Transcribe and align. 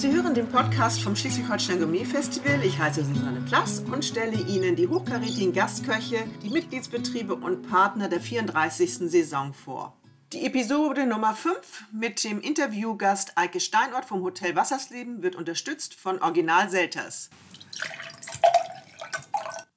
Sie 0.00 0.10
hören 0.10 0.32
den 0.32 0.48
Podcast 0.48 1.02
vom 1.02 1.14
Schleswig-Holstein 1.14 1.78
Gourmet 1.78 2.06
Festival. 2.06 2.64
Ich 2.64 2.78
heiße 2.78 3.04
Susanne 3.04 3.42
Plass 3.42 3.80
und 3.80 4.02
stelle 4.02 4.40
Ihnen 4.48 4.74
die 4.74 4.88
hochkarätigen 4.88 5.52
Gastköche, 5.52 6.24
die 6.42 6.48
Mitgliedsbetriebe 6.48 7.34
und 7.34 7.68
Partner 7.68 8.08
der 8.08 8.22
34. 8.22 9.10
Saison 9.10 9.52
vor. 9.52 9.94
Die 10.32 10.46
Episode 10.46 11.04
Nummer 11.04 11.34
5 11.34 11.84
mit 11.92 12.24
dem 12.24 12.40
Interviewgast 12.40 13.36
Eike 13.36 13.60
Steinort 13.60 14.06
vom 14.06 14.22
Hotel 14.22 14.56
Wassersleben 14.56 15.22
wird 15.22 15.36
unterstützt 15.36 15.92
von 15.92 16.22
Original 16.22 16.70
Selters. 16.70 17.28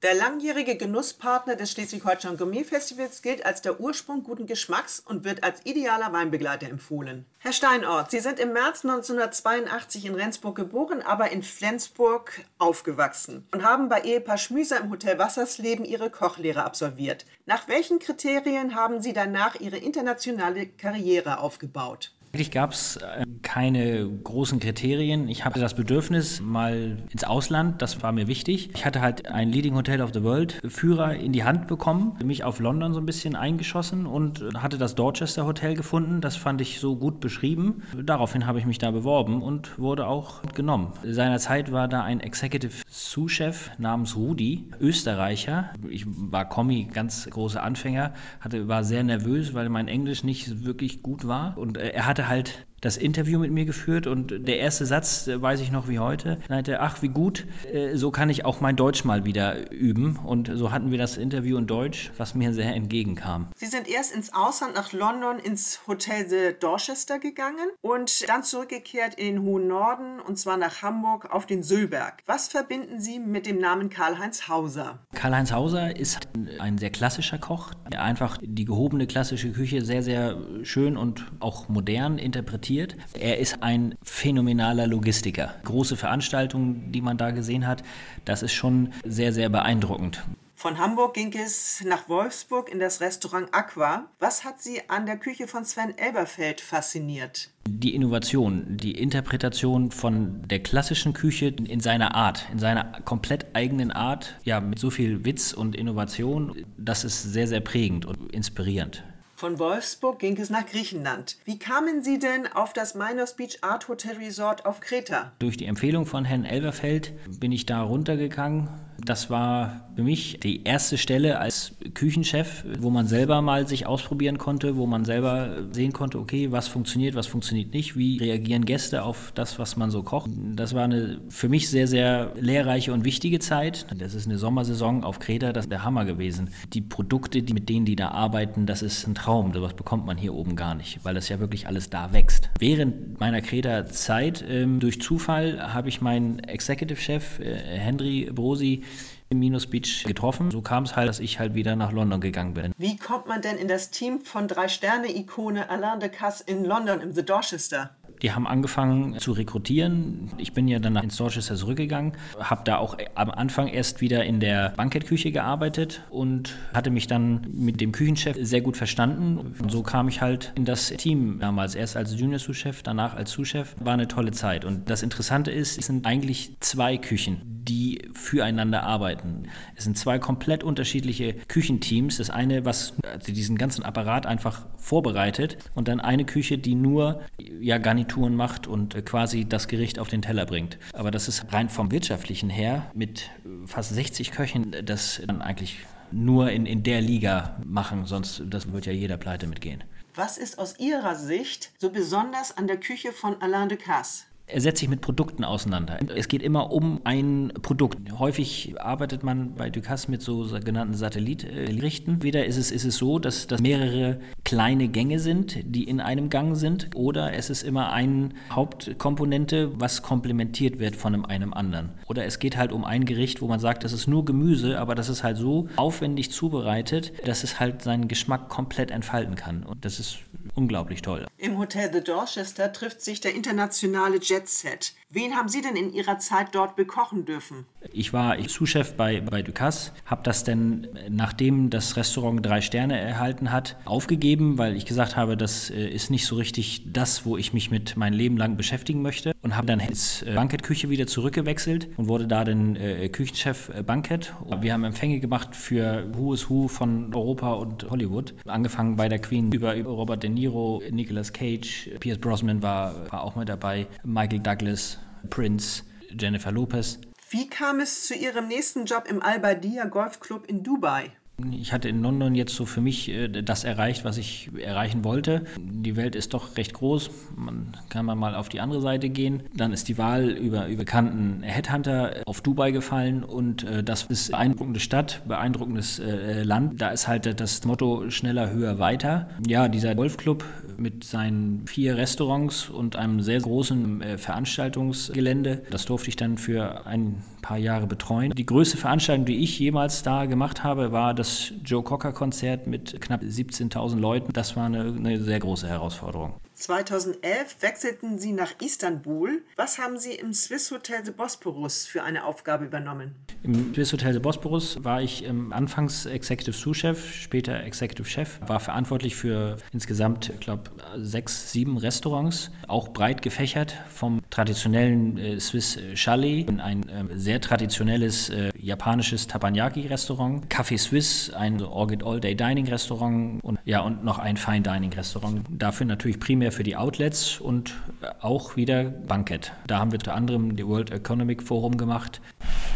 Der 0.04 0.12
langjährige 0.12 0.76
Genusspartner 0.76 1.56
des 1.56 1.72
Schleswig-Holstein 1.72 2.36
Gourmet 2.36 2.62
Festivals 2.64 3.22
gilt 3.22 3.46
als 3.46 3.62
der 3.62 3.80
Ursprung 3.80 4.22
guten 4.22 4.44
Geschmacks 4.44 5.00
und 5.00 5.24
wird 5.24 5.42
als 5.42 5.64
idealer 5.64 6.12
Weinbegleiter 6.12 6.68
empfohlen. 6.68 7.24
Herr 7.38 7.54
Steinort, 7.54 8.10
Sie 8.10 8.20
sind 8.20 8.38
im 8.38 8.52
März 8.52 8.84
1982 8.84 10.04
in 10.04 10.14
Rendsburg 10.14 10.56
geboren, 10.56 11.00
aber 11.00 11.30
in 11.30 11.42
Flensburg 11.42 12.42
aufgewachsen 12.58 13.48
und 13.50 13.64
haben 13.64 13.88
bei 13.88 14.02
Ehepaar 14.02 14.36
Schmüser 14.36 14.78
im 14.78 14.90
Hotel 14.90 15.18
Wassersleben 15.18 15.86
Ihre 15.86 16.10
Kochlehre 16.10 16.64
absolviert. 16.64 17.24
Nach 17.46 17.66
welchen 17.68 17.98
Kriterien 17.98 18.74
haben 18.74 19.00
Sie 19.00 19.14
danach 19.14 19.54
Ihre 19.54 19.78
internationale 19.78 20.66
Karriere 20.66 21.38
aufgebaut? 21.38 22.13
Eigentlich 22.34 22.50
gab 22.50 22.72
es 22.72 22.96
äh, 22.96 23.26
keine 23.42 24.08
großen 24.08 24.58
Kriterien. 24.58 25.28
Ich 25.28 25.44
hatte 25.44 25.60
das 25.60 25.74
Bedürfnis 25.74 26.40
mal 26.40 26.96
ins 27.12 27.22
Ausland, 27.22 27.80
das 27.80 28.02
war 28.02 28.10
mir 28.10 28.26
wichtig. 28.26 28.70
Ich 28.74 28.84
hatte 28.84 29.00
halt 29.00 29.28
ein 29.28 29.50
Leading 29.50 29.76
Hotel 29.76 30.02
of 30.02 30.10
the 30.12 30.24
World 30.24 30.60
Führer 30.66 31.14
in 31.14 31.30
die 31.30 31.44
Hand 31.44 31.68
bekommen, 31.68 32.16
mich 32.24 32.42
auf 32.42 32.58
London 32.58 32.92
so 32.92 32.98
ein 32.98 33.06
bisschen 33.06 33.36
eingeschossen 33.36 34.06
und 34.06 34.44
hatte 34.56 34.78
das 34.78 34.96
Dorchester 34.96 35.46
Hotel 35.46 35.74
gefunden. 35.74 36.20
Das 36.20 36.34
fand 36.34 36.60
ich 36.60 36.80
so 36.80 36.96
gut 36.96 37.20
beschrieben. 37.20 37.84
Daraufhin 37.96 38.48
habe 38.48 38.58
ich 38.58 38.66
mich 38.66 38.78
da 38.78 38.90
beworben 38.90 39.40
und 39.40 39.78
wurde 39.78 40.08
auch 40.08 40.42
genommen. 40.54 40.92
Seinerzeit 41.04 41.70
war 41.70 41.86
da 41.86 42.02
ein 42.02 42.18
Executive 42.18 42.82
Sous-Chef 42.88 43.70
namens 43.78 44.16
Rudi, 44.16 44.64
Österreicher. 44.80 45.70
Ich 45.88 46.04
war 46.08 46.48
Kommi, 46.48 46.88
ganz 46.92 47.30
großer 47.30 47.62
Anfänger, 47.62 48.12
hatte, 48.40 48.66
war 48.66 48.82
sehr 48.82 49.04
nervös, 49.04 49.54
weil 49.54 49.68
mein 49.68 49.86
Englisch 49.86 50.24
nicht 50.24 50.64
wirklich 50.64 51.00
gut 51.00 51.28
war 51.28 51.56
und 51.56 51.76
äh, 51.76 51.90
er 51.90 52.06
hatte 52.06 52.23
halt 52.28 52.66
das 52.84 52.96
Interview 52.98 53.38
mit 53.38 53.50
mir 53.50 53.64
geführt 53.64 54.06
und 54.06 54.46
der 54.46 54.58
erste 54.58 54.84
Satz, 54.84 55.26
äh, 55.26 55.40
weiß 55.40 55.60
ich 55.60 55.72
noch 55.72 55.88
wie 55.88 55.98
heute, 55.98 56.38
meinte, 56.48 56.80
ach 56.80 57.00
wie 57.00 57.08
gut, 57.08 57.46
äh, 57.72 57.96
so 57.96 58.10
kann 58.10 58.28
ich 58.28 58.44
auch 58.44 58.60
mein 58.60 58.76
Deutsch 58.76 59.04
mal 59.04 59.24
wieder 59.24 59.70
üben. 59.72 60.18
Und 60.24 60.50
so 60.54 60.70
hatten 60.70 60.90
wir 60.90 60.98
das 60.98 61.16
Interview 61.16 61.56
in 61.56 61.66
Deutsch, 61.66 62.12
was 62.18 62.34
mir 62.34 62.52
sehr 62.52 62.74
entgegenkam. 62.74 63.48
Sie 63.56 63.66
sind 63.66 63.88
erst 63.88 64.14
ins 64.14 64.34
Ausland 64.34 64.74
nach 64.74 64.92
London 64.92 65.38
ins 65.38 65.80
Hotel 65.86 66.28
The 66.28 66.58
Dorchester 66.58 67.18
gegangen 67.18 67.70
und 67.80 68.28
dann 68.28 68.42
zurückgekehrt 68.42 69.14
in 69.14 69.36
den 69.36 69.42
hohen 69.42 69.66
Norden 69.66 70.20
und 70.20 70.38
zwar 70.38 70.58
nach 70.58 70.82
Hamburg 70.82 71.32
auf 71.32 71.46
den 71.46 71.62
Söllberg. 71.62 72.22
Was 72.26 72.48
verbinden 72.48 73.00
Sie 73.00 73.18
mit 73.18 73.46
dem 73.46 73.58
Namen 73.58 73.88
Karl-Heinz 73.88 74.48
Hauser? 74.48 74.98
Karl-Heinz 75.14 75.52
Hauser 75.52 75.96
ist 75.96 76.28
ein 76.58 76.76
sehr 76.76 76.90
klassischer 76.90 77.38
Koch, 77.38 77.72
der 77.90 78.02
einfach 78.02 78.38
die 78.42 78.64
gehobene 78.64 79.06
klassische 79.06 79.52
Küche 79.52 79.82
sehr, 79.84 80.02
sehr 80.02 80.36
schön 80.62 80.96
und 80.98 81.24
auch 81.40 81.68
modern 81.68 82.18
interpretiert 82.18 82.73
präsentiert. 82.74 82.96
Er 83.18 83.38
ist 83.38 83.62
ein 83.62 83.96
phänomenaler 84.02 84.86
Logistiker. 84.86 85.54
Große 85.64 85.96
Veranstaltungen, 85.96 86.92
die 86.92 87.00
man 87.00 87.16
da 87.16 87.30
gesehen 87.30 87.66
hat, 87.66 87.82
das 88.24 88.42
ist 88.42 88.52
schon 88.52 88.92
sehr, 89.04 89.32
sehr 89.32 89.48
beeindruckend. 89.48 90.22
Von 90.56 90.78
Hamburg 90.78 91.14
ging 91.14 91.34
es 91.34 91.84
nach 91.84 92.08
Wolfsburg 92.08 92.70
in 92.72 92.78
das 92.78 93.02
Restaurant 93.02 93.48
Aqua. 93.52 94.06
Was 94.18 94.44
hat 94.44 94.62
Sie 94.62 94.80
an 94.88 95.04
der 95.04 95.18
Küche 95.18 95.46
von 95.46 95.64
Sven 95.64 95.98
Elberfeld 95.98 96.62
fasziniert? 96.62 97.50
Die 97.68 97.94
Innovation, 97.94 98.64
die 98.68 98.92
Interpretation 98.92 99.90
von 99.90 100.46
der 100.48 100.60
klassischen 100.60 101.12
Küche 101.12 101.48
in 101.48 101.80
seiner 101.80 102.14
Art, 102.14 102.46
in 102.50 102.58
seiner 102.58 103.00
komplett 103.04 103.46
eigenen 103.54 103.90
Art, 103.90 104.36
ja, 104.44 104.60
mit 104.60 104.78
so 104.78 104.88
viel 104.90 105.26
Witz 105.26 105.52
und 105.52 105.76
Innovation, 105.76 106.64
das 106.78 107.04
ist 107.04 107.22
sehr, 107.22 107.48
sehr 107.48 107.60
prägend 107.60 108.06
und 108.06 108.32
inspirierend. 108.32 109.02
Von 109.36 109.58
Wolfsburg 109.58 110.20
ging 110.20 110.38
es 110.38 110.48
nach 110.48 110.64
Griechenland. 110.64 111.38
Wie 111.44 111.58
kamen 111.58 112.04
Sie 112.04 112.20
denn 112.20 112.46
auf 112.46 112.72
das 112.72 112.94
Miners 112.94 113.34
Beach 113.34 113.58
Art 113.62 113.88
Hotel 113.88 114.16
Resort 114.16 114.64
auf 114.64 114.78
Kreta? 114.78 115.32
Durch 115.40 115.56
die 115.56 115.66
Empfehlung 115.66 116.06
von 116.06 116.24
Herrn 116.24 116.44
Elverfeld 116.44 117.12
bin 117.40 117.50
ich 117.50 117.66
da 117.66 117.82
runtergegangen 117.82 118.68
das 119.02 119.30
war 119.30 119.88
für 119.96 120.02
mich 120.02 120.40
die 120.40 120.64
erste 120.64 120.98
Stelle 120.98 121.38
als 121.38 121.72
Küchenchef, 121.94 122.64
wo 122.78 122.90
man 122.90 123.06
selber 123.06 123.42
mal 123.42 123.66
sich 123.66 123.86
ausprobieren 123.86 124.38
konnte, 124.38 124.76
wo 124.76 124.86
man 124.86 125.04
selber 125.04 125.64
sehen 125.72 125.92
konnte, 125.92 126.18
okay, 126.18 126.50
was 126.52 126.68
funktioniert, 126.68 127.14
was 127.14 127.26
funktioniert 127.26 127.72
nicht, 127.72 127.96
wie 127.96 128.18
reagieren 128.18 128.64
Gäste 128.64 129.02
auf 129.02 129.32
das, 129.34 129.58
was 129.58 129.76
man 129.76 129.90
so 129.90 130.02
kocht. 130.02 130.30
Das 130.54 130.74
war 130.74 130.84
eine 130.84 131.20
für 131.28 131.48
mich 131.48 131.68
sehr, 131.68 131.86
sehr 131.86 132.32
lehrreiche 132.40 132.92
und 132.92 133.04
wichtige 133.04 133.38
Zeit. 133.38 133.86
Das 133.96 134.14
ist 134.14 134.26
eine 134.26 134.38
Sommersaison 134.38 135.04
auf 135.04 135.18
Kreta, 135.18 135.52
das 135.52 135.66
ist 135.66 135.70
der 135.70 135.84
Hammer 135.84 136.04
gewesen. 136.04 136.50
Die 136.72 136.80
Produkte, 136.80 137.42
die, 137.42 137.54
mit 137.54 137.68
denen 137.68 137.86
die 137.86 137.96
da 137.96 138.08
arbeiten, 138.08 138.66
das 138.66 138.82
ist 138.82 139.06
ein 139.06 139.14
Traum. 139.14 139.52
Sowas 139.52 139.74
bekommt 139.74 140.06
man 140.06 140.16
hier 140.16 140.34
oben 140.34 140.56
gar 140.56 140.74
nicht, 140.74 141.04
weil 141.04 141.14
das 141.14 141.28
ja 141.28 141.40
wirklich 141.40 141.66
alles 141.66 141.90
da 141.90 142.12
wächst. 142.12 142.50
Während 142.58 143.20
meiner 143.20 143.40
Kreta-Zeit, 143.40 144.44
ähm, 144.48 144.80
durch 144.80 145.00
Zufall, 145.00 145.72
habe 145.72 145.88
ich 145.88 146.00
meinen 146.00 146.38
Executive-Chef, 146.40 147.40
äh, 147.40 147.54
Henry 147.78 148.30
Brosi, 148.32 148.83
im 149.30 149.38
Minus 149.38 149.66
Beach 149.66 150.04
getroffen. 150.04 150.50
So 150.50 150.62
kam 150.62 150.84
es 150.84 150.96
halt, 150.96 151.08
dass 151.08 151.20
ich 151.20 151.38
halt 151.38 151.54
wieder 151.54 151.76
nach 151.76 151.92
London 151.92 152.20
gegangen 152.20 152.54
bin. 152.54 152.72
Wie 152.76 152.96
kommt 152.96 153.26
man 153.26 153.42
denn 153.42 153.56
in 153.56 153.68
das 153.68 153.90
Team 153.90 154.20
von 154.20 154.48
Drei-Sterne-Ikone 154.48 155.68
Alain 155.68 156.00
de 156.00 156.08
Casse 156.08 156.44
in 156.46 156.64
London 156.64 157.00
im 157.00 157.12
The 157.12 157.24
Dorchester? 157.24 157.96
Die 158.22 158.32
haben 158.32 158.46
angefangen 158.46 159.18
zu 159.18 159.32
rekrutieren. 159.32 160.30
Ich 160.38 160.52
bin 160.52 160.68
ja 160.68 160.78
dann 160.78 160.96
ins 160.96 161.16
Dorchester 161.16 161.56
zurückgegangen, 161.56 162.12
habe 162.38 162.62
da 162.64 162.78
auch 162.78 162.96
am 163.14 163.30
Anfang 163.30 163.68
erst 163.68 164.00
wieder 164.00 164.24
in 164.24 164.40
der 164.40 164.72
Bankettküche 164.76 165.32
gearbeitet 165.32 166.02
und 166.10 166.54
hatte 166.72 166.90
mich 166.90 167.06
dann 167.06 167.46
mit 167.52 167.80
dem 167.80 167.92
Küchenchef 167.92 168.36
sehr 168.40 168.60
gut 168.60 168.76
verstanden. 168.76 169.54
Und 169.58 169.70
so 169.70 169.82
kam 169.82 170.08
ich 170.08 170.20
halt 170.20 170.52
in 170.54 170.64
das 170.64 170.88
Team 170.88 171.38
damals, 171.40 171.74
erst 171.74 171.96
als 171.96 172.18
Junior-Sous-Chef, 172.18 172.82
danach 172.82 173.14
als 173.14 173.32
Sous-Chef. 173.32 173.74
War 173.80 173.94
eine 173.94 174.08
tolle 174.08 174.32
Zeit. 174.32 174.64
Und 174.64 174.88
das 174.90 175.02
Interessante 175.02 175.50
ist, 175.50 175.78
es 175.78 175.86
sind 175.86 176.06
eigentlich 176.06 176.56
zwei 176.60 176.96
Küchen, 176.96 177.40
die 177.44 178.08
füreinander 178.14 178.82
arbeiten. 178.82 179.48
Es 179.76 179.84
sind 179.84 179.98
zwei 179.98 180.18
komplett 180.18 180.64
unterschiedliche 180.64 181.34
Küchenteams. 181.48 182.18
Das 182.18 182.30
eine, 182.30 182.64
was 182.64 182.94
also 183.14 183.32
diesen 183.32 183.56
ganzen 183.56 183.82
Apparat 183.82 184.26
einfach 184.26 184.66
vorbereitet 184.76 185.56
und 185.74 185.88
dann 185.88 186.00
eine 186.00 186.24
Küche, 186.24 186.58
die 186.58 186.74
nur 186.74 187.22
ja 187.38 187.78
Garnituren 187.78 188.36
macht 188.36 188.66
und 188.66 189.04
quasi 189.06 189.44
das 189.44 189.68
Gericht 189.68 189.98
auf 189.98 190.08
den 190.08 190.22
Teller 190.22 190.46
bringt. 190.46 190.78
Aber 190.92 191.10
das 191.10 191.28
ist 191.28 191.52
rein 191.52 191.68
vom 191.68 191.90
wirtschaftlichen 191.90 192.50
her 192.50 192.90
mit 192.94 193.30
fast 193.66 193.94
60 193.94 194.30
Köchen, 194.30 194.74
das 194.84 195.22
dann 195.26 195.42
eigentlich 195.42 195.78
nur 196.12 196.50
in, 196.50 196.66
in 196.66 196.82
der 196.82 197.00
Liga 197.00 197.56
machen, 197.64 198.04
sonst 198.04 198.42
das 198.46 198.72
wird 198.72 198.86
ja 198.86 198.92
jeder 198.92 199.16
pleite 199.16 199.46
mitgehen. 199.46 199.82
Was 200.14 200.38
ist 200.38 200.58
aus 200.58 200.78
Ihrer 200.78 201.16
Sicht 201.16 201.72
so 201.78 201.90
besonders 201.90 202.56
an 202.56 202.68
der 202.68 202.78
Küche 202.78 203.12
von 203.12 203.40
Alain 203.42 203.68
de 203.68 203.76
Casse? 203.76 204.24
Er 204.46 204.60
setzt 204.60 204.80
sich 204.80 204.90
mit 204.90 205.00
Produkten 205.00 205.42
auseinander. 205.42 205.98
Es 206.14 206.28
geht 206.28 206.42
immer 206.42 206.70
um 206.70 207.00
ein 207.04 207.50
Produkt. 207.62 208.18
Häufig 208.18 208.74
arbeitet 208.78 209.22
man 209.22 209.54
bei 209.54 209.70
Ducasse 209.70 210.10
mit 210.10 210.20
so 210.20 210.46
genannten 210.62 210.94
Satellitgerichten. 210.94 212.22
Weder 212.22 212.44
ist 212.44 212.58
es, 212.58 212.70
ist 212.70 212.84
es 212.84 212.96
so, 212.96 213.18
dass 213.18 213.46
das 213.46 213.62
mehrere 213.62 214.20
kleine 214.44 214.88
Gänge 214.88 215.18
sind, 215.18 215.56
die 215.64 215.84
in 215.84 215.98
einem 215.98 216.28
Gang 216.28 216.56
sind, 216.56 216.90
oder 216.94 217.32
es 217.32 217.48
ist 217.48 217.62
immer 217.62 217.92
eine 217.92 218.30
Hauptkomponente, 218.50 219.80
was 219.80 220.02
komplementiert 220.02 220.78
wird 220.78 220.94
von 220.94 221.24
einem 221.24 221.54
anderen. 221.54 221.92
Oder 222.06 222.26
es 222.26 222.38
geht 222.38 222.58
halt 222.58 222.70
um 222.70 222.84
ein 222.84 223.06
Gericht, 223.06 223.40
wo 223.40 223.48
man 223.48 223.60
sagt, 223.60 223.82
das 223.82 223.94
ist 223.94 224.06
nur 224.08 224.26
Gemüse, 224.26 224.78
aber 224.78 224.94
das 224.94 225.08
ist 225.08 225.22
halt 225.22 225.38
so 225.38 225.68
aufwendig 225.76 226.30
zubereitet, 226.30 227.12
dass 227.26 227.44
es 227.44 227.60
halt 227.60 227.80
seinen 227.80 228.08
Geschmack 228.08 228.50
komplett 228.50 228.90
entfalten 228.90 229.36
kann. 229.36 229.62
Und 229.62 229.86
das 229.86 229.98
ist 229.98 230.18
unglaublich 230.54 231.00
toll. 231.00 231.26
Im 231.38 231.58
Hotel 231.58 231.90
The 231.92 232.02
Dorchester 232.02 232.72
trifft 232.72 233.00
sich 233.00 233.20
der 233.20 233.34
internationale 233.34 234.20
Jet 234.34 234.48
Set. 234.48 234.90
Wen 235.14 235.36
haben 235.36 235.48
Sie 235.48 235.62
denn 235.62 235.76
in 235.76 235.92
Ihrer 235.92 236.18
Zeit 236.18 236.48
dort 236.56 236.74
bekochen 236.74 237.24
dürfen? 237.24 237.66
Ich 237.92 238.12
war 238.12 238.36
Sous-Chef 238.48 238.94
bei, 238.94 239.20
bei 239.20 239.42
Ducasse, 239.42 239.92
habe 240.06 240.24
das 240.24 240.42
dann, 240.42 240.88
nachdem 241.08 241.70
das 241.70 241.96
Restaurant 241.96 242.44
drei 242.44 242.60
Sterne 242.60 242.98
erhalten 242.98 243.52
hat, 243.52 243.76
aufgegeben, 243.84 244.58
weil 244.58 244.76
ich 244.76 244.86
gesagt 244.86 245.16
habe, 245.16 245.36
das 245.36 245.70
äh, 245.70 245.86
ist 245.86 246.10
nicht 246.10 246.26
so 246.26 246.34
richtig 246.34 246.92
das, 246.92 247.24
wo 247.24 247.36
ich 247.36 247.52
mich 247.52 247.70
mit 247.70 247.96
meinem 247.96 248.14
Leben 248.14 248.36
lang 248.36 248.56
beschäftigen 248.56 249.02
möchte. 249.02 249.34
Und 249.40 249.56
habe 249.56 249.68
dann 249.68 249.78
ins 249.78 250.22
äh, 250.22 250.34
Bankettküche 250.34 250.90
wieder 250.90 251.06
zurückgewechselt 251.06 251.90
und 251.96 252.08
wurde 252.08 252.26
da 252.26 252.42
dann 252.42 252.74
äh, 252.74 253.08
Küchenchef 253.08 253.70
Bankett. 253.86 254.34
Wir 254.60 254.72
haben 254.72 254.82
Empfänge 254.82 255.20
gemacht 255.20 255.54
für 255.54 256.08
Who 256.12 256.34
is 256.34 256.50
Who 256.50 256.66
von 256.66 257.14
Europa 257.14 257.52
und 257.52 257.88
Hollywood. 257.88 258.34
Angefangen 258.46 258.96
bei 258.96 259.08
der 259.08 259.20
Queen 259.20 259.52
über, 259.52 259.76
über 259.76 259.92
Robert 259.92 260.24
De 260.24 260.30
Niro, 260.30 260.82
Nicolas 260.90 261.32
Cage, 261.32 261.90
Pierce 262.00 262.18
Brosnan 262.18 262.62
war, 262.62 263.12
war 263.12 263.22
auch 263.22 263.36
mit 263.36 263.48
dabei, 263.48 263.86
Michael 264.02 264.40
Douglas, 264.40 264.98
Prince, 265.30 265.84
Jennifer 266.10 266.52
Lopez. 266.52 266.98
Wie 267.30 267.48
kam 267.48 267.80
es 267.80 268.06
zu 268.06 268.14
Ihrem 268.14 268.48
nächsten 268.48 268.84
Job 268.84 269.06
im 269.08 269.22
Al-Badia 269.22 269.86
Golfclub 269.86 270.46
in 270.46 270.62
Dubai? 270.62 271.10
Ich 271.60 271.72
hatte 271.72 271.88
in 271.88 272.00
London 272.00 272.34
jetzt 272.36 272.54
so 272.54 272.64
für 272.64 272.80
mich 272.80 273.08
äh, 273.08 273.28
das 273.28 273.64
erreicht, 273.64 274.04
was 274.04 274.18
ich 274.18 274.50
erreichen 274.56 275.02
wollte. 275.02 275.44
Die 275.58 275.96
Welt 275.96 276.14
ist 276.14 276.32
doch 276.32 276.56
recht 276.56 276.74
groß. 276.74 277.10
Man 277.34 277.76
kann 277.88 278.06
mal 278.06 278.34
auf 278.36 278.48
die 278.48 278.60
andere 278.60 278.80
Seite 278.80 279.08
gehen. 279.08 279.42
Dann 279.54 279.72
ist 279.72 279.88
die 279.88 279.98
Wahl 279.98 280.30
über, 280.30 280.68
über 280.68 280.84
bekannten 280.84 281.42
Headhunter 281.42 282.22
auf 282.26 282.40
Dubai 282.40 282.70
gefallen 282.70 283.24
und 283.24 283.64
äh, 283.64 283.82
das 283.82 284.04
ist 284.04 284.30
beeindruckende 284.30 284.80
Stadt, 284.80 285.22
beeindruckendes 285.26 285.98
äh, 285.98 286.42
Land. 286.42 286.80
Da 286.80 286.90
ist 286.90 287.08
halt 287.08 287.40
das 287.40 287.64
Motto 287.64 288.10
schneller, 288.10 288.50
höher, 288.50 288.78
weiter. 288.78 289.28
Ja, 289.46 289.68
dieser 289.68 289.94
Golfclub 289.94 290.44
mit 290.76 291.04
seinen 291.04 291.66
vier 291.66 291.96
Restaurants 291.96 292.68
und 292.68 292.96
einem 292.96 293.22
sehr 293.22 293.40
großen 293.40 294.02
Veranstaltungsgelände, 294.18 295.62
das 295.70 295.86
durfte 295.86 296.10
ich 296.10 296.16
dann 296.16 296.36
für 296.36 296.86
ein 296.86 297.22
paar 297.44 297.58
Jahre 297.58 297.86
betreuen. 297.86 298.32
Die 298.34 298.46
größte 298.46 298.78
Veranstaltung, 298.78 299.26
die 299.26 299.36
ich 299.44 299.58
jemals 299.58 300.02
da 300.02 300.24
gemacht 300.24 300.64
habe, 300.64 300.92
war 300.92 301.12
das 301.12 301.52
Joe 301.62 301.82
Cocker-Konzert 301.82 302.66
mit 302.66 302.98
knapp 303.02 303.22
17.000 303.22 303.98
Leuten. 303.98 304.32
Das 304.32 304.56
war 304.56 304.64
eine, 304.64 304.80
eine 304.80 305.22
sehr 305.22 305.40
große 305.40 305.68
Herausforderung. 305.68 306.34
2011 306.54 307.56
wechselten 307.60 308.18
Sie 308.18 308.32
nach 308.32 308.52
Istanbul. 308.60 309.42
Was 309.56 309.78
haben 309.78 309.98
Sie 309.98 310.12
im 310.12 310.32
Swiss 310.32 310.70
Hotel 310.70 311.04
The 311.04 311.10
Bosporus 311.10 311.84
für 311.84 312.02
eine 312.02 312.24
Aufgabe 312.24 312.64
übernommen? 312.64 313.14
Im 313.42 313.74
Swiss 313.74 313.92
Hotel 313.92 314.14
The 314.14 314.20
Bosporus 314.20 314.82
war 314.82 315.02
ich 315.02 315.26
ähm, 315.26 315.52
anfangs 315.52 316.06
Executive 316.06 316.56
Sous-Chef, 316.56 317.12
später 317.12 317.62
Executive 317.64 318.08
Chef, 318.08 318.40
war 318.46 318.60
verantwortlich 318.60 319.16
für 319.16 319.56
insgesamt, 319.72 320.30
ich 320.30 320.40
glaube, 320.40 320.70
sechs, 320.96 321.52
sieben 321.52 321.76
Restaurants, 321.76 322.50
auch 322.68 322.88
breit 322.88 323.20
gefächert, 323.20 323.74
vom 323.90 324.22
traditionellen 324.34 325.16
äh, 325.16 325.38
Swiss 325.38 325.78
Chalet, 325.94 326.48
ein 326.60 326.88
äh, 326.88 327.04
sehr 327.14 327.40
traditionelles 327.40 328.30
äh, 328.30 328.50
japanisches 328.58 329.28
Teppanyaki-Restaurant, 329.28 330.48
Café 330.48 330.76
Swiss, 330.76 331.30
ein 331.32 331.62
Orchid 331.62 332.02
All-Day 332.02 332.34
Dining-Restaurant 332.34 333.44
und, 333.44 333.60
ja, 333.64 333.80
und 333.80 334.04
noch 334.04 334.18
ein 334.18 334.36
Fine 334.36 334.62
Dining-Restaurant. 334.62 335.42
Dafür 335.50 335.86
natürlich 335.86 336.18
primär 336.18 336.50
für 336.50 336.64
die 336.64 336.76
Outlets 336.76 337.40
und 337.40 337.74
auch 338.20 338.56
wieder 338.56 338.84
Bankett. 338.84 339.52
Da 339.68 339.78
haben 339.78 339.92
wir 339.92 340.00
unter 340.00 340.14
anderem 340.14 340.56
die 340.56 340.66
World 340.66 340.90
Economic 340.90 341.42
Forum 341.42 341.76
gemacht. 341.76 342.20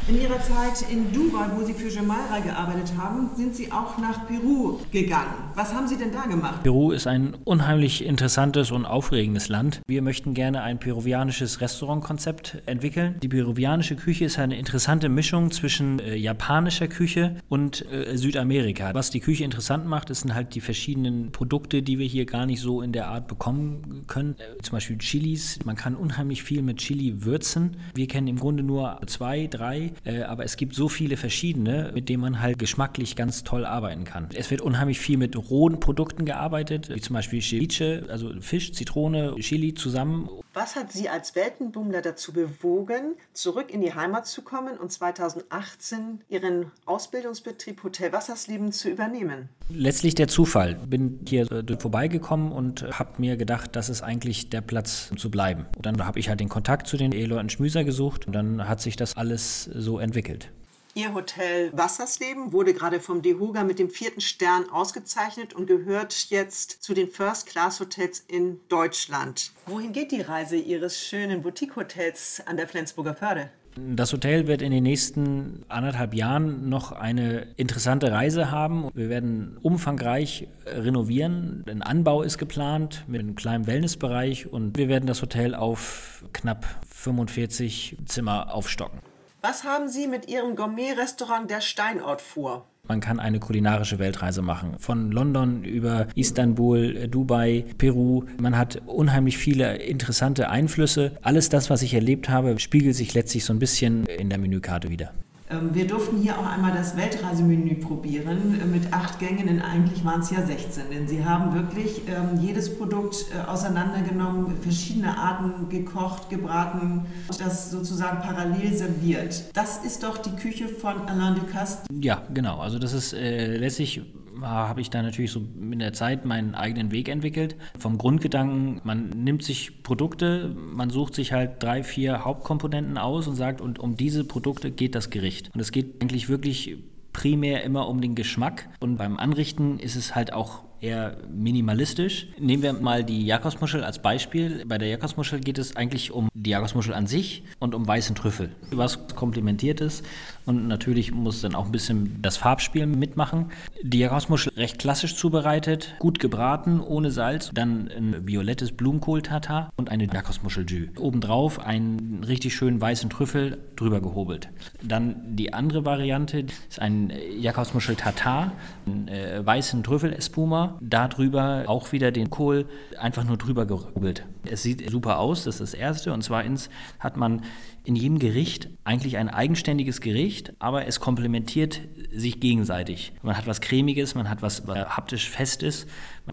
In 0.07 0.21
Ihrer 0.23 0.41
Zeit 0.41 0.89
in 0.91 1.13
Dubai, 1.13 1.47
wo 1.57 1.65
Sie 1.65 1.75
für 1.75 1.89
Jumeirah 1.89 2.41
gearbeitet 2.43 2.93
haben, 2.97 3.31
sind 3.37 3.55
Sie 3.55 3.71
auch 3.73 3.99
nach 3.99 4.27
Peru 4.27 4.79
gegangen. 4.93 5.35
Was 5.55 5.75
haben 5.75 5.89
Sie 5.89 5.97
denn 5.97 6.13
da 6.13 6.23
gemacht? 6.23 6.63
Peru 6.63 6.93
ist 6.93 7.07
ein 7.07 7.35
unheimlich 7.45 8.05
interessantes 8.05 8.71
und 8.71 8.87
aufregendes 8.87 9.49
Land. 9.49 9.81
Wir 9.87 10.03
möchten 10.03 10.33
gerne 10.35 10.63
ein 10.63 10.79
peruvianisches 10.79 11.48
Restaurantkonzept 11.61 12.63
entwickeln. 12.67 13.17
Die 13.23 13.29
peruvianische 13.29 13.97
Küche 13.97 14.27
ist 14.27 14.39
eine 14.39 14.59
interessante 14.59 15.09
Mischung 15.09 15.51
zwischen 15.51 15.99
äh, 15.99 16.15
japanischer 16.15 16.89
Küche 16.89 17.37
und 17.49 17.85
äh, 17.91 18.17
Südamerika. 18.17 18.93
Was 18.95 19.11
die 19.11 19.21
Küche 19.21 19.45
interessant 19.45 19.87
macht, 19.87 20.15
sind 20.15 20.35
halt 20.35 20.55
die 20.55 20.61
verschiedenen 20.61 21.33
Produkte, 21.33 21.83
die 21.83 21.99
wir 21.99 22.07
hier 22.07 22.27
gar 22.27 22.47
nicht 22.47 22.61
so 22.61 22.83
in 22.83 22.93
der 22.93 23.09
Art 23.09 23.29
bekommen 23.29 24.05
können. 24.07 24.37
Äh, 24.39 24.63
zum 24.63 24.73
Beispiel 24.73 24.99
Chilis. 24.99 25.59
Man 25.65 25.77
kann 25.77 25.95
unheimlich 25.95 26.43
viel 26.43 26.63
mit 26.63 26.79
Chili 26.79 27.25
würzen. 27.25 27.77
Wir 27.95 28.07
kennen 28.07 28.29
im 28.29 28.39
Grunde 28.39 28.63
nur 28.63 29.01
zwei, 29.07 29.47
drei, 29.47 29.93
äh, 30.05 30.23
aber 30.23 30.45
es 30.45 30.57
gibt 30.57 30.75
so 30.75 30.89
viele 30.89 31.17
verschiedene, 31.17 31.91
mit 31.95 32.09
denen 32.09 32.21
man 32.21 32.41
halt 32.41 32.59
geschmacklich 32.59 33.17
ganz 33.17 33.45
toll 33.45 33.65
arbeiten 33.65 34.05
kann. 34.05 34.29
Es 34.35 34.51
wird 34.51 34.61
unheimlich 34.61 34.99
viel 34.99 35.17
mit 35.17 35.37
rohen 35.37 35.81
Produkten 35.81 36.25
gearbeitet, 36.25 36.89
wie 36.95 37.01
zum 37.01 37.15
Beispiel 37.15 37.41
Ceviche, 37.41 38.05
also 38.09 38.33
Fisch, 38.41 38.73
Zitrone, 38.73 39.35
Chili 39.41 39.75
zusammen. 39.75 40.29
Was 40.61 40.75
hat 40.75 40.91
Sie 40.91 41.09
als 41.09 41.37
Weltenbummler 41.37 42.03
dazu 42.03 42.33
bewogen, 42.33 43.15
zurück 43.33 43.73
in 43.73 43.81
die 43.81 43.95
Heimat 43.95 44.27
zu 44.27 44.43
kommen 44.43 44.77
und 44.77 44.91
2018 44.91 46.23
Ihren 46.29 46.73
Ausbildungsbetrieb 46.85 47.85
Hotel 47.85 48.13
Wassersleben 48.13 48.73
zu 48.73 48.89
übernehmen? 48.91 49.51
Letztlich 49.69 50.17
der 50.17 50.27
Zufall. 50.27 50.75
Bin 50.75 51.21
hier 51.25 51.49
äh, 51.53 51.77
vorbeigekommen 51.79 52.51
und 52.51 52.83
habe 52.99 53.13
mir 53.19 53.37
gedacht, 53.37 53.77
das 53.77 53.89
ist 53.89 54.03
eigentlich 54.03 54.51
der 54.51 54.61
Platz, 54.61 55.11
um 55.13 55.17
zu 55.17 55.31
bleiben. 55.31 55.67
Und 55.77 55.87
dann 55.87 56.05
habe 56.05 56.19
ich 56.19 56.29
halt 56.29 56.41
den 56.41 56.49
Kontakt 56.49 56.89
zu 56.89 56.97
den 56.97 57.13
Eheleuten 57.13 57.51
Schmüser 57.51 57.85
gesucht 57.85 58.27
und 58.27 58.33
dann 58.33 58.69
hat 58.69 58.81
sich 58.81 58.97
das 58.97 59.17
alles 59.17 59.63
so 59.63 60.01
entwickelt. 60.01 60.51
Ihr 60.99 61.15
Hotel 61.15 61.71
Wassersleben 61.77 62.53
wurde 62.53 62.75
gerade 62.75 62.99
vom 62.99 63.23
DEHOGA 63.23 63.63
mit 63.63 63.79
dem 63.79 63.89
vierten 63.89 64.21
Stern 64.21 64.69
ausgezeichnet 64.69 65.55
und 65.55 65.67
gehört 65.67 66.27
jetzt 66.29 66.83
zu 66.83 66.93
den 66.93 67.09
First-Class-Hotels 67.09 68.25
in 68.27 68.59
Deutschland. 68.69 69.53
Wohin 69.67 69.93
geht 69.93 70.11
die 70.11 70.23
Reise 70.23 70.57
Ihres 70.57 71.01
schönen 71.01 71.43
Boutique-Hotels 71.43 72.43
an 72.47 72.57
der 72.57 72.67
Flensburger 72.67 73.15
Förde? 73.15 73.49
Das 73.77 74.13
Hotel 74.13 74.49
wird 74.49 74.61
in 74.61 74.73
den 74.73 74.83
nächsten 74.83 75.65
anderthalb 75.69 76.15
Jahren 76.15 76.69
noch 76.69 76.91
eine 76.91 77.47
interessante 77.55 78.11
Reise 78.11 78.51
haben. 78.51 78.91
Wir 78.93 79.09
werden 79.09 79.57
umfangreich 79.63 80.49
renovieren. 80.67 81.65
Ein 81.69 81.83
Anbau 81.83 82.23
ist 82.23 82.39
geplant 82.39 83.05
mit 83.07 83.21
einem 83.21 83.37
kleinen 83.37 83.69
Wellnessbereich 83.69 84.53
und 84.53 84.77
wir 84.77 84.89
werden 84.89 85.07
das 85.07 85.23
Hotel 85.23 85.55
auf 85.55 86.25
knapp 86.33 86.67
45 86.89 87.99
Zimmer 88.05 88.53
aufstocken. 88.53 88.99
Was 89.41 89.63
haben 89.63 89.89
Sie 89.89 90.09
mit 90.09 90.29
Ihrem 90.29 90.57
Gourmet-Restaurant 90.57 91.49
Der 91.49 91.61
Steinort 91.61 92.21
vor? 92.21 92.67
Man 92.89 92.99
kann 92.99 93.21
eine 93.21 93.39
kulinarische 93.39 94.01
Weltreise 94.01 94.43
machen. 94.43 94.77
Von 94.81 95.13
London 95.13 95.63
über 95.63 96.09
Istanbul, 96.17 97.07
Dubai, 97.07 97.65
Peru. 97.79 98.25
Man 98.41 98.59
hat 98.59 98.83
unheimlich 98.87 99.39
viele 99.39 99.77
interessante 99.77 100.49
Einflüsse. 100.49 101.13
Alles 101.23 101.51
das, 101.51 101.71
was 101.71 101.83
ich 101.83 101.95
erlebt 101.95 102.29
habe, 102.29 102.59
spiegelt 102.59 102.97
sich 102.97 103.15
letztlich 103.15 103.45
so 103.45 103.53
ein 103.53 103.61
bisschen 103.61 104.07
in 104.07 104.29
der 104.29 104.39
Menükarte 104.39 104.91
wieder. 104.91 105.13
Ähm, 105.51 105.75
wir 105.75 105.87
durften 105.87 106.19
hier 106.19 106.39
auch 106.39 106.47
einmal 106.47 106.73
das 106.73 106.97
Weltreisemenü 106.97 107.77
probieren 107.77 108.61
äh, 108.61 108.65
mit 108.67 108.93
acht 108.93 109.19
Gängen, 109.19 109.63
eigentlich 109.63 110.05
waren 110.05 110.21
es 110.21 110.31
ja 110.31 110.45
16. 110.45 110.85
Denn 110.93 111.09
sie 111.09 111.25
haben 111.25 111.55
wirklich 111.55 112.03
ähm, 112.09 112.39
jedes 112.41 112.77
Produkt 112.77 113.27
äh, 113.35 113.49
auseinandergenommen, 113.49 114.57
verschiedene 114.61 115.17
Arten 115.17 115.69
gekocht, 115.69 116.29
gebraten, 116.31 117.07
das 117.39 117.71
sozusagen 117.71 118.21
parallel 118.21 118.77
serviert. 118.77 119.45
Das 119.55 119.85
ist 119.85 120.03
doch 120.03 120.19
die 120.19 120.37
Küche 120.37 120.69
von 120.69 121.01
Alain 121.09 121.35
Ducasse. 121.35 121.79
Ja, 121.93 122.23
genau. 122.33 122.59
Also 122.59 122.79
das 122.79 122.93
ist 122.93 123.13
äh, 123.15 123.57
letztlich 123.57 124.03
habe 124.43 124.81
ich 124.81 124.91
da 124.91 125.03
natürlich 125.03 125.31
so 125.31 125.43
in 125.61 125.79
der 125.79 125.93
Zeit 125.93 126.25
meinen 126.25 126.55
eigenen 126.55 126.91
Weg 126.91 127.09
entwickelt. 127.09 127.57
Vom 127.79 127.99
Grundgedanken, 127.99 128.81
man 128.85 129.11
nimmt 129.11 129.43
sich 129.43 129.83
Produkte, 129.83 130.55
man 130.73 130.91
sucht 130.91 131.15
sich 131.15 131.33
halt 131.33 131.63
drei, 131.63 131.83
vier 131.83 132.25
Hauptkomponenten 132.25 132.99
aus 132.99 133.27
und 133.27 133.37
sagt, 133.37 133.61
und 133.61 133.79
um 133.79 133.97
diese 133.97 134.25
Produkte 134.25 134.71
geht 134.71 134.95
das 134.95 135.11
Gericht. 135.11 135.51
Und 135.55 135.61
es 135.61 135.73
geht 135.73 136.03
eigentlich 136.03 136.29
wirklich 136.29 136.77
primär 137.13 137.65
immer 137.65 137.89
um 137.89 138.01
den 138.01 138.15
Geschmack. 138.15 138.69
Und 138.81 138.97
beim 138.97 139.17
Anrichten 139.17 139.79
ist 139.79 139.97
es 139.97 140.15
halt 140.15 140.33
auch 140.33 140.68
eher 140.81 141.17
minimalistisch. 141.33 142.27
Nehmen 142.39 142.63
wir 142.63 142.73
mal 142.73 143.05
die 143.05 143.27
Jakobsmuschel 143.27 143.85
als 143.85 144.01
Beispiel. 144.01 144.65
Bei 144.67 144.79
der 144.79 144.89
Jakobsmuschel 144.89 145.41
geht 145.41 145.59
es 145.59 145.77
eigentlich 145.77 146.13
um 146.13 146.29
die 146.35 146.51
Jakobsmuschel 146.51 146.95
an 146.95 147.07
sich 147.07 147.43
und 147.59 147.75
um 147.75 147.87
weißen 147.87 148.15
Trüffel. 148.15 148.51
Was 148.71 149.07
komplementiert 149.15 149.81
ist 149.81 150.05
und 150.49 150.67
natürlich 150.67 151.13
muss 151.13 151.43
dann 151.43 151.55
auch 151.55 151.67
ein 151.67 151.73
bisschen 151.73 152.23
das 152.23 152.37
Farbspiel 152.37 152.87
mitmachen. 152.87 153.51
Die 153.83 153.99
Jakobsmuschel 153.99 154.53
recht 154.57 154.79
klassisch 154.79 155.15
zubereitet, 155.15 155.95
gut 155.99 156.21
gebraten, 156.21 156.81
ohne 156.81 157.11
Salz, 157.11 157.51
dann 157.53 157.91
ein 157.95 158.27
violettes 158.27 158.73
Blumenkohl-Tatar 158.73 159.71
und 159.77 159.91
eine 159.91 160.05
Jakobsmuschel-Jus. 160.05 160.97
Obendrauf 160.99 161.61
einen 161.61 162.25
richtig 162.25 162.55
schönen 162.55 162.81
weißen 162.81 163.11
Trüffel 163.11 163.59
drüber 163.77 164.01
gehobelt. 164.01 164.49
Dann 164.83 165.37
die 165.37 165.53
andere 165.53 165.85
Variante 165.85 166.47
ist 166.69 166.81
ein 166.81 167.13
Jakobsmuschel-Tatar, 167.39 168.53
einen 168.87 169.09
äh, 169.09 169.45
weißen 169.45 169.83
Trüffel-Espuma 169.83 170.68
Darüber 170.81 171.65
auch 171.67 171.93
wieder 171.93 172.13
den 172.13 172.31
Kohl 172.31 172.67
einfach 172.99 173.25
nur 173.25 173.37
drüber 173.37 173.67
gehobelt. 173.67 174.25
Es 174.45 174.63
sieht 174.63 174.89
super 174.91 175.19
aus, 175.19 175.45
das 175.45 175.61
ist 175.61 175.73
das 175.73 175.75
Erste. 175.75 176.13
Und 176.13 176.23
zweitens 176.23 176.71
hat 176.99 177.17
man 177.17 177.43
in 177.85 177.97
jedem 177.97 178.19
Gericht 178.19 178.69
eigentlich 178.85 179.17
ein 179.17 179.29
eigenständiges 179.29 180.01
Gericht, 180.01 180.53
aber 180.59 180.87
es 180.87 181.01
komplementiert 181.01 181.81
sich 182.13 182.41
gegenseitig. 182.41 183.13
Man 183.23 183.37
hat 183.37 183.47
was 183.47 183.61
Cremiges, 183.61 184.15
man 184.15 184.29
hat 184.29 184.43
was 184.43 184.67
haptisch 184.67 185.31
Festes, 185.31 185.87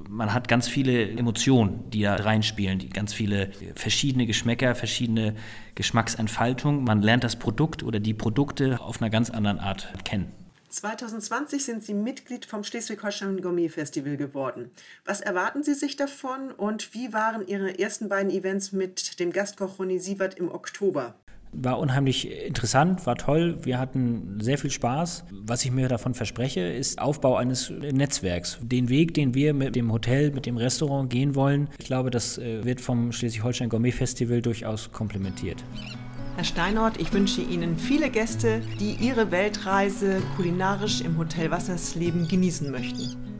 man 0.10 0.34
hat 0.34 0.48
ganz 0.48 0.68
viele 0.68 1.10
Emotionen, 1.10 1.90
die 1.92 2.02
da 2.02 2.16
reinspielen, 2.16 2.80
die 2.80 2.90
ganz 2.90 3.14
viele 3.14 3.52
verschiedene 3.76 4.26
Geschmäcker, 4.26 4.76
verschiedene 4.76 5.36
Geschmacksentfaltungen. 5.76 6.84
Man 6.84 7.02
lernt 7.02 7.24
das 7.24 7.38
Produkt 7.38 7.84
oder 7.84 8.00
die 8.00 8.14
Produkte 8.14 8.82
auf 8.82 9.02
einer 9.02 9.10
ganz 9.10 9.30
anderen 9.30 9.60
Art 9.60 9.94
kennen. 10.04 10.45
2020 10.76 11.64
sind 11.64 11.84
Sie 11.84 11.94
Mitglied 11.94 12.46
vom 12.46 12.64
Schleswig-Holstein 12.64 13.42
Gourmet 13.42 13.70
Festival 13.70 14.18
geworden. 14.18 14.72
Was 15.06 15.22
erwarten 15.22 15.64
Sie 15.64 15.74
sich 15.74 15.96
davon 15.96 16.52
und 16.52 16.94
wie 16.94 17.14
waren 17.14 17.48
Ihre 17.48 17.80
ersten 17.80 18.10
beiden 18.10 18.30
Events 18.30 18.74
mit 18.74 19.20
dem 19.20 19.32
Gastkoch 19.32 19.80
Ronny 19.80 20.00
Sievert 20.00 20.36
im 20.36 20.52
Oktober? 20.52 21.16
War 21.54 21.80
unheimlich 21.80 22.30
interessant, 22.30 23.06
war 23.06 23.16
toll. 23.16 23.64
Wir 23.64 23.80
hatten 23.80 24.38
sehr 24.42 24.58
viel 24.58 24.70
Spaß. 24.70 25.24
Was 25.32 25.64
ich 25.64 25.72
mir 25.72 25.88
davon 25.88 26.14
verspreche, 26.14 26.60
ist 26.60 27.00
Aufbau 27.00 27.38
eines 27.38 27.70
Netzwerks. 27.70 28.58
Den 28.62 28.90
Weg, 28.90 29.14
den 29.14 29.34
wir 29.34 29.54
mit 29.54 29.78
dem 29.78 29.94
Hotel, 29.94 30.32
mit 30.32 30.46
dem 30.46 30.58
Restaurant 30.58 31.10
gehen 31.10 31.36
wollen, 31.36 31.70
ich 31.80 31.86
glaube, 31.86 32.12
das 32.12 32.38
äh, 32.38 32.66
wird 32.66 32.82
vom 32.82 33.14
Schleswig-Holstein 33.14 33.70
Gourmet 33.70 33.94
Festival 33.94 34.42
durchaus 34.42 34.92
komplementiert. 34.92 35.64
Herr 36.36 36.44
Steinort, 36.44 37.00
ich 37.00 37.14
wünsche 37.14 37.40
Ihnen 37.40 37.78
viele 37.78 38.10
Gäste, 38.10 38.62
die 38.78 38.98
Ihre 39.00 39.32
Weltreise 39.32 40.22
kulinarisch 40.36 41.00
im 41.00 41.18
Hotel 41.18 41.50
Wassersleben 41.50 42.28
genießen 42.28 42.70
möchten. 42.70 43.35